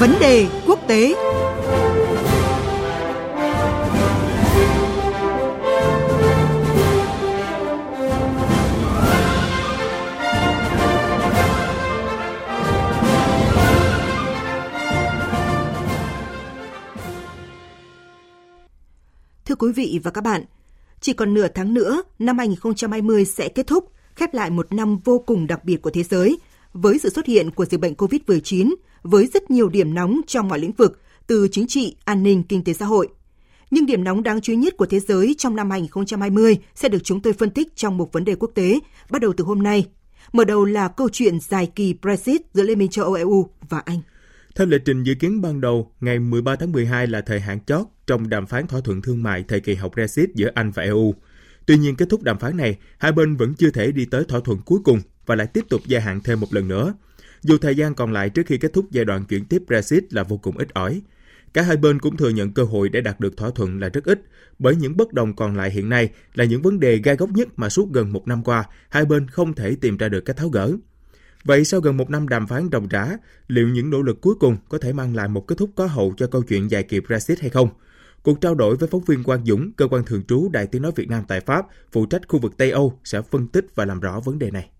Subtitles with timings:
[0.00, 1.14] Vấn đề quốc tế.
[19.44, 20.44] Thưa quý vị và các bạn,
[21.00, 25.22] chỉ còn nửa tháng nữa, năm 2020 sẽ kết thúc, khép lại một năm vô
[25.26, 26.38] cùng đặc biệt của thế giới,
[26.72, 30.58] với sự xuất hiện của dịch bệnh COVID-19, với rất nhiều điểm nóng trong mọi
[30.58, 33.08] lĩnh vực, từ chính trị, an ninh, kinh tế xã hội.
[33.70, 37.04] Nhưng điểm nóng đáng chú ý nhất của thế giới trong năm 2020 sẽ được
[37.04, 38.78] chúng tôi phân tích trong một vấn đề quốc tế,
[39.10, 39.86] bắt đầu từ hôm nay.
[40.32, 43.78] Mở đầu là câu chuyện dài kỳ Brexit giữa Liên minh châu Âu EU và
[43.78, 44.00] Anh.
[44.54, 47.86] Theo lịch trình dự kiến ban đầu, ngày 13 tháng 12 là thời hạn chót
[48.06, 51.14] trong đàm phán thỏa thuận thương mại thời kỳ hậu Brexit giữa Anh và EU.
[51.66, 54.40] Tuy nhiên, kết thúc đàm phán này, hai bên vẫn chưa thể đi tới thỏa
[54.40, 56.94] thuận cuối cùng và lại tiếp tục gia hạn thêm một lần nữa.
[57.42, 60.22] Dù thời gian còn lại trước khi kết thúc giai đoạn chuyển tiếp Brexit là
[60.22, 61.02] vô cùng ít ỏi.
[61.52, 64.04] Cả hai bên cũng thừa nhận cơ hội để đạt được thỏa thuận là rất
[64.04, 64.22] ít,
[64.58, 67.48] bởi những bất đồng còn lại hiện nay là những vấn đề gai góc nhất
[67.56, 70.48] mà suốt gần một năm qua, hai bên không thể tìm ra được cách tháo
[70.48, 70.72] gỡ.
[71.44, 73.16] Vậy sau gần một năm đàm phán ròng rã,
[73.48, 76.14] liệu những nỗ lực cuối cùng có thể mang lại một kết thúc có hậu
[76.16, 77.68] cho câu chuyện dài kỳ Brexit hay không?
[78.22, 80.92] Cuộc trao đổi với phóng viên Quang Dũng, cơ quan thường trú Đài Tiếng Nói
[80.96, 84.00] Việt Nam tại Pháp, phụ trách khu vực Tây Âu sẽ phân tích và làm
[84.00, 84.70] rõ vấn đề này.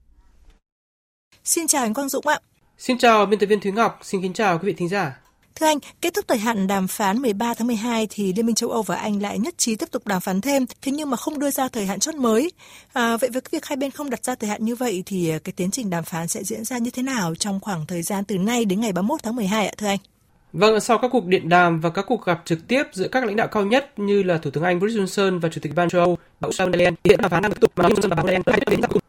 [1.44, 2.38] Xin chào anh Quang Dũng ạ.
[2.80, 5.16] Xin chào biên tập viên Thúy Ngọc, xin kính chào quý vị thính giả.
[5.54, 8.70] Thưa anh, kết thúc thời hạn đàm phán 13 tháng 12 thì Liên minh châu
[8.70, 11.38] Âu và Anh lại nhất trí tiếp tục đàm phán thêm, thế nhưng mà không
[11.38, 12.52] đưa ra thời hạn chốt mới.
[12.92, 15.52] À, vậy với việc hai bên không đặt ra thời hạn như vậy thì cái
[15.56, 18.38] tiến trình đàm phán sẽ diễn ra như thế nào trong khoảng thời gian từ
[18.38, 19.98] nay đến ngày 31 tháng 12 ạ thưa anh?
[20.52, 23.36] Vâng, sau các cuộc điện đàm và các cuộc gặp trực tiếp giữa các lãnh
[23.36, 26.00] đạo cao nhất như là Thủ tướng Anh Boris Johnson và Chủ tịch Ban châu
[26.00, 28.26] Âu Ursula von der Leyen, hiện đàm phán đang tiếp tục và Johnson và von
[28.26, 28.99] der Leyen hai đến cùng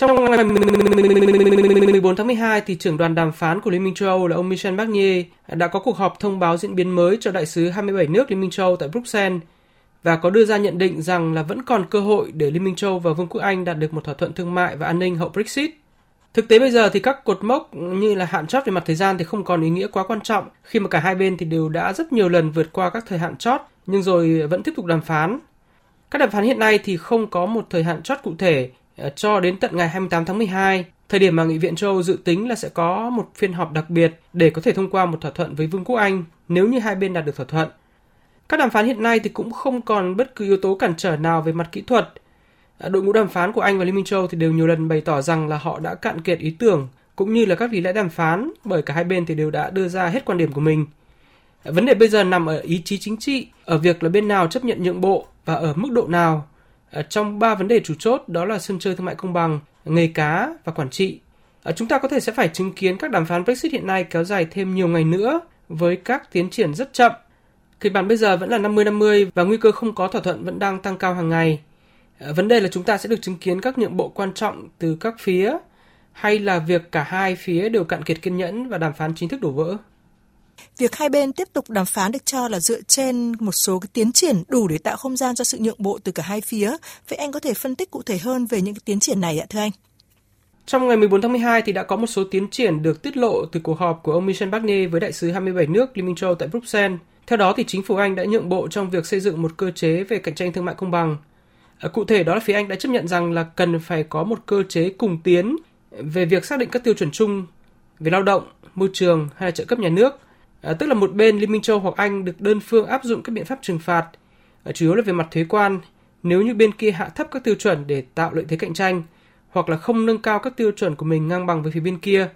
[0.00, 4.26] Trong ngày 14 tháng 12 thì trưởng đoàn đàm phán của Liên minh châu Âu
[4.26, 7.46] là ông Michel Barnier đã có cuộc họp thông báo diễn biến mới cho đại
[7.46, 9.42] sứ 27 nước Liên minh châu Âu tại Bruxelles
[10.02, 12.74] và có đưa ra nhận định rằng là vẫn còn cơ hội để Liên minh
[12.74, 14.98] châu Âu và Vương quốc Anh đạt được một thỏa thuận thương mại và an
[14.98, 15.70] ninh hậu Brexit.
[16.34, 18.96] Thực tế bây giờ thì các cột mốc như là hạn chót về mặt thời
[18.96, 21.46] gian thì không còn ý nghĩa quá quan trọng khi mà cả hai bên thì
[21.46, 24.72] đều đã rất nhiều lần vượt qua các thời hạn chót nhưng rồi vẫn tiếp
[24.76, 25.38] tục đàm phán.
[26.10, 29.10] Các đàm phán hiện nay thì không có một thời hạn chót cụ thể Ờ,
[29.16, 32.18] cho đến tận ngày 28 tháng 12, thời điểm mà Nghị viện châu Âu dự
[32.24, 35.20] tính là sẽ có một phiên họp đặc biệt để có thể thông qua một
[35.20, 37.68] thỏa thuận với Vương quốc Anh nếu như hai bên đạt được thỏa thuận.
[38.48, 41.16] Các đàm phán hiện nay thì cũng không còn bất cứ yếu tố cản trở
[41.16, 42.12] nào về mặt kỹ thuật.
[42.78, 44.88] Ờ, đội ngũ đàm phán của Anh và Liên minh châu thì đều nhiều lần
[44.88, 47.80] bày tỏ rằng là họ đã cạn kiệt ý tưởng cũng như là các lý
[47.80, 50.52] lẽ đàm phán bởi cả hai bên thì đều đã đưa ra hết quan điểm
[50.52, 50.86] của mình.
[51.64, 54.28] Ờ, vấn đề bây giờ nằm ở ý chí chính trị, ở việc là bên
[54.28, 56.46] nào chấp nhận nhượng bộ và ở mức độ nào
[56.90, 59.60] Ờ, trong ba vấn đề chủ chốt đó là sân chơi thương mại công bằng,
[59.84, 61.20] nghề cá và quản trị.
[61.62, 64.04] Ờ, chúng ta có thể sẽ phải chứng kiến các đàm phán Brexit hiện nay
[64.04, 67.12] kéo dài thêm nhiều ngày nữa với các tiến triển rất chậm.
[67.80, 70.58] Kịch bản bây giờ vẫn là 50-50 và nguy cơ không có thỏa thuận vẫn
[70.58, 71.60] đang tăng cao hàng ngày.
[72.18, 74.68] Ờ, vấn đề là chúng ta sẽ được chứng kiến các nhượng bộ quan trọng
[74.78, 75.52] từ các phía
[76.12, 79.28] hay là việc cả hai phía đều cạn kiệt kiên nhẫn và đàm phán chính
[79.28, 79.76] thức đổ vỡ.
[80.78, 83.88] Việc hai bên tiếp tục đàm phán được cho là dựa trên một số cái
[83.92, 86.76] tiến triển đủ để tạo không gian cho sự nhượng bộ từ cả hai phía.
[87.08, 89.38] Vậy anh có thể phân tích cụ thể hơn về những cái tiến triển này
[89.38, 89.70] ạ thưa anh?
[90.66, 93.44] Trong ngày 14 tháng 12 thì đã có một số tiến triển được tiết lộ
[93.46, 96.34] từ cuộc họp của ông Michel Barnier với đại sứ 27 nước Liên minh châu
[96.34, 97.00] tại Bruxelles.
[97.26, 99.70] Theo đó thì chính phủ Anh đã nhượng bộ trong việc xây dựng một cơ
[99.70, 101.16] chế về cạnh tranh thương mại công bằng.
[101.78, 104.24] À, cụ thể đó là phía Anh đã chấp nhận rằng là cần phải có
[104.24, 105.56] một cơ chế cùng tiến
[105.90, 107.46] về việc xác định các tiêu chuẩn chung
[107.98, 110.18] về lao động, môi trường hay là trợ cấp nhà nước
[110.60, 113.22] à, tức là một bên Liên minh châu hoặc Anh được đơn phương áp dụng
[113.22, 114.06] các biện pháp trừng phạt,
[114.64, 115.80] à, chủ yếu là về mặt thuế quan,
[116.22, 119.02] nếu như bên kia hạ thấp các tiêu chuẩn để tạo lợi thế cạnh tranh,
[119.50, 121.98] hoặc là không nâng cao các tiêu chuẩn của mình ngang bằng với phía bên
[121.98, 122.28] kia.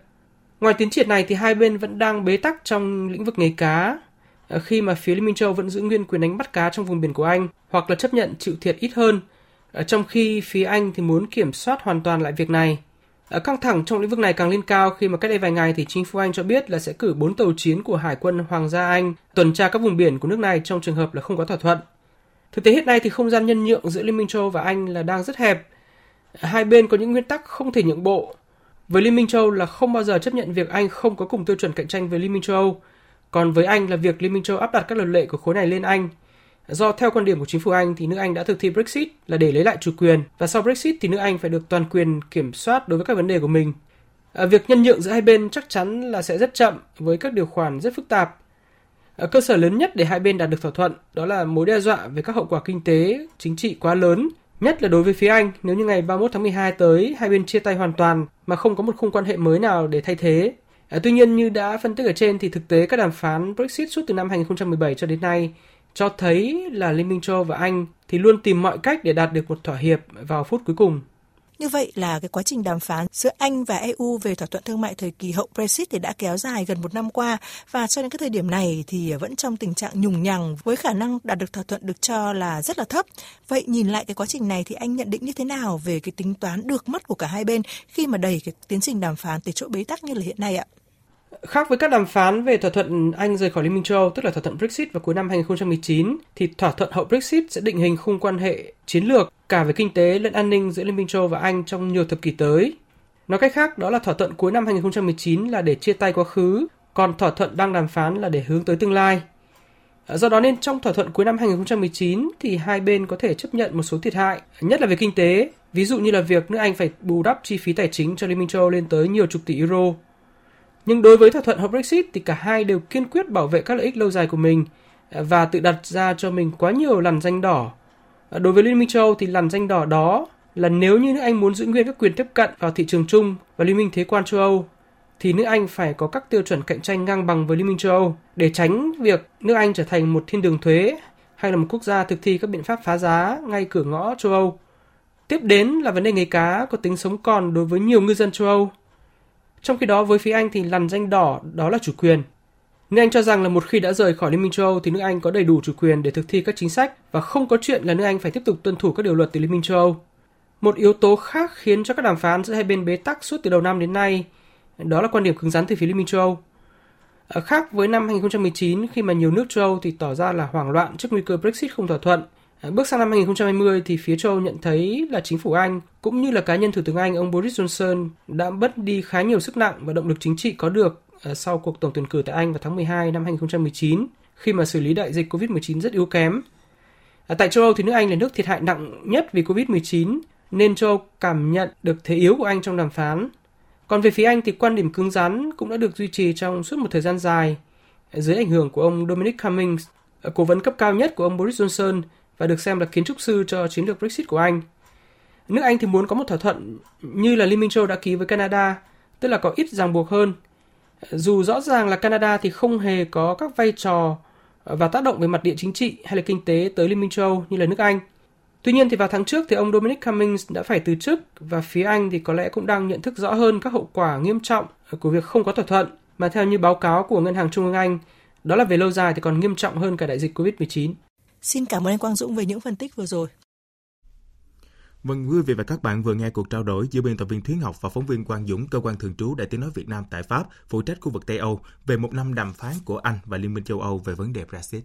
[0.61, 3.53] Ngoài tiến triển này thì hai bên vẫn đang bế tắc trong lĩnh vực nghề
[3.57, 3.99] cá,
[4.49, 6.85] à, khi mà phía Liên minh châu vẫn giữ nguyên quyền đánh bắt cá trong
[6.87, 9.21] vùng biển của Anh, hoặc là chấp nhận chịu thiệt ít hơn,
[9.73, 12.79] à, trong khi phía Anh thì muốn kiểm soát hoàn toàn lại việc này.
[13.31, 15.51] Ở căng thẳng trong lĩnh vực này càng lên cao khi mà cách đây vài
[15.51, 18.17] ngày thì chính phủ Anh cho biết là sẽ cử 4 tàu chiến của Hải
[18.17, 21.15] quân Hoàng gia Anh tuần tra các vùng biển của nước này trong trường hợp
[21.15, 21.79] là không có thỏa thuận.
[22.53, 24.87] Thực tế hiện nay thì không gian nhân nhượng giữa Liên minh châu và Anh
[24.87, 25.67] là đang rất hẹp.
[26.35, 28.35] Hai bên có những nguyên tắc không thể nhượng bộ.
[28.89, 31.45] Với Liên minh châu là không bao giờ chấp nhận việc Anh không có cùng
[31.45, 32.81] tiêu chuẩn cạnh tranh với Liên minh châu
[33.31, 35.55] Còn với Anh là việc Liên minh châu áp đặt các luật lệ của khối
[35.55, 36.09] này lên Anh
[36.71, 39.09] Do theo quan điểm của chính phủ Anh thì nước Anh đã thực thi Brexit
[39.27, 41.85] là để lấy lại chủ quyền và sau Brexit thì nước Anh phải được toàn
[41.91, 43.73] quyền kiểm soát đối với các vấn đề của mình.
[44.33, 47.33] À, việc nhân nhượng giữa hai bên chắc chắn là sẽ rất chậm với các
[47.33, 48.37] điều khoản rất phức tạp.
[49.17, 51.67] À, cơ sở lớn nhất để hai bên đạt được thỏa thuận đó là mối
[51.67, 54.29] đe dọa về các hậu quả kinh tế, chính trị quá lớn
[54.61, 57.47] Nhất là đối với phía Anh, nếu như ngày 31 tháng 12 tới hai bên
[57.47, 60.15] chia tay hoàn toàn mà không có một khung quan hệ mới nào để thay
[60.15, 60.53] thế.
[60.89, 63.55] À, tuy nhiên như đã phân tích ở trên thì thực tế các đàm phán
[63.55, 65.53] Brexit suốt từ năm 2017 cho đến nay
[65.95, 69.13] cho thấy là Liên minh châu Âu và Anh thì luôn tìm mọi cách để
[69.13, 71.01] đạt được một thỏa hiệp vào phút cuối cùng.
[71.61, 74.63] Như vậy là cái quá trình đàm phán giữa Anh và EU về thỏa thuận
[74.65, 77.39] thương mại thời kỳ hậu Brexit thì đã kéo dài gần một năm qua
[77.71, 80.77] và cho đến cái thời điểm này thì vẫn trong tình trạng nhùng nhằng với
[80.77, 83.07] khả năng đạt được thỏa thuận được cho là rất là thấp.
[83.49, 86.01] Vậy nhìn lại cái quá trình này thì anh nhận định như thế nào về
[86.01, 89.01] cái tính toán được mất của cả hai bên khi mà đẩy cái tiến trình
[89.01, 90.65] đàm phán tới chỗ bế tắc như là hiện nay ạ?
[91.43, 94.11] Khác với các đàm phán về thỏa thuận Anh rời khỏi Liên minh châu Âu,
[94.11, 97.61] tức là thỏa thuận Brexit vào cuối năm 2019, thì thỏa thuận hậu Brexit sẽ
[97.61, 100.85] định hình khung quan hệ chiến lược cả về kinh tế lẫn an ninh giữa
[100.85, 102.77] Liên minh châu Âu và Anh trong nhiều thập kỷ tới.
[103.29, 106.25] Nói cách khác, đó là thỏa thuận cuối năm 2019 là để chia tay quá
[106.25, 109.23] khứ, còn thỏa thuận đang đàm phán là để hướng tới tương lai.
[110.09, 113.55] Do đó nên trong thỏa thuận cuối năm 2019 thì hai bên có thể chấp
[113.55, 116.51] nhận một số thiệt hại, nhất là về kinh tế, ví dụ như là việc
[116.51, 118.85] nước Anh phải bù đắp chi phí tài chính cho Liên minh châu Âu lên
[118.89, 119.95] tới nhiều chục tỷ euro
[120.91, 123.63] nhưng đối với thỏa thuận hậu Brexit thì cả hai đều kiên quyết bảo vệ
[123.63, 124.65] các lợi ích lâu dài của mình
[125.11, 127.71] và tự đặt ra cho mình quá nhiều lằn danh đỏ.
[128.31, 131.13] Ờ, đối với Liên minh châu Âu thì lằn danh đỏ đó là nếu như
[131.13, 133.77] nước Anh muốn giữ nguyên các quyền tiếp cận vào thị trường chung và Liên
[133.77, 134.67] minh thế quan châu Âu,
[135.21, 137.79] thì nước Anh phải có các tiêu chuẩn cạnh tranh ngang bằng với Liên minh
[137.79, 140.99] châu Âu để tránh việc nước Anh trở thành một thiên đường thuế
[141.35, 144.15] hay là một quốc gia thực thi các biện pháp phá giá ngay cửa ngõ
[144.19, 144.59] châu Âu.
[145.29, 148.15] Tiếp đến là vấn đề nghề cá có tính sống còn đối với nhiều ngư
[148.15, 148.71] dân châu Âu
[149.63, 152.23] trong khi đó, với phía Anh thì lằn danh đỏ đó là chủ quyền.
[152.91, 154.91] Nước Anh cho rằng là một khi đã rời khỏi Liên minh châu Âu thì
[154.91, 157.49] nước Anh có đầy đủ chủ quyền để thực thi các chính sách và không
[157.49, 159.51] có chuyện là nước Anh phải tiếp tục tuân thủ các điều luật từ Liên
[159.51, 160.01] minh châu Âu.
[160.61, 163.37] Một yếu tố khác khiến cho các đàm phán giữa hai bên bế tắc suốt
[163.43, 164.25] từ đầu năm đến nay,
[164.79, 166.39] đó là quan điểm cứng rắn từ phía Liên minh châu Âu.
[167.43, 170.71] Khác với năm 2019 khi mà nhiều nước châu Âu thì tỏ ra là hoảng
[170.71, 172.23] loạn trước nguy cơ Brexit không thỏa thuận
[172.61, 176.23] À, bước sang năm 2020 thì phía châu nhận thấy là chính phủ Anh cũng
[176.23, 179.41] như là cá nhân Thủ tướng Anh ông Boris Johnson đã mất đi khá nhiều
[179.41, 182.23] sức nặng và động lực chính trị có được à, sau cuộc tổng tuyển cử
[182.27, 185.93] tại Anh vào tháng 12 năm 2019 khi mà xử lý đại dịch Covid-19 rất
[185.93, 186.43] yếu kém.
[187.27, 190.21] À, tại châu Âu thì nước Anh là nước thiệt hại nặng nhất vì Covid-19
[190.51, 193.29] nên châu Âu cảm nhận được thế yếu của Anh trong đàm phán.
[193.89, 196.65] Còn về phía Anh thì quan điểm cứng rắn cũng đã được duy trì trong
[196.65, 197.57] suốt một thời gian dài
[198.13, 199.87] dưới ảnh hưởng của ông Dominic Cummings,
[200.23, 202.03] à, cố vấn cấp cao nhất của ông Boris Johnson
[202.41, 204.61] và được xem là kiến trúc sư cho chiến lược Brexit của Anh.
[205.49, 208.15] Nước Anh thì muốn có một thỏa thuận như là Liên minh châu đã ký
[208.15, 208.79] với Canada,
[209.21, 210.33] tức là có ít ràng buộc hơn.
[211.11, 214.17] Dù rõ ràng là Canada thì không hề có các vai trò
[214.65, 217.11] và tác động về mặt địa chính trị hay là kinh tế tới Liên minh
[217.11, 218.01] châu như là nước Anh.
[218.63, 221.61] Tuy nhiên thì vào tháng trước thì ông Dominic Cummings đã phải từ chức và
[221.61, 224.41] phía Anh thì có lẽ cũng đang nhận thức rõ hơn các hậu quả nghiêm
[224.41, 224.67] trọng
[225.01, 225.87] của việc không có thỏa thuận
[226.19, 227.99] mà theo như báo cáo của Ngân hàng Trung ương Anh,
[228.45, 230.93] đó là về lâu dài thì còn nghiêm trọng hơn cả đại dịch Covid-19.
[231.43, 233.29] Xin cảm ơn anh Quang Dũng về những phân tích vừa rồi.
[235.03, 237.41] Vâng, quý vị và các bạn vừa nghe cuộc trao đổi giữa biên tập viên
[237.43, 239.89] Thúy Ngọc và phóng viên Quang Dũng, cơ quan thường trú Đại tiếng nói Việt
[239.89, 242.99] Nam tại Pháp, phụ trách khu vực Tây Âu về một năm đàm phán của
[242.99, 244.85] Anh và Liên minh châu Âu về vấn đề Brexit.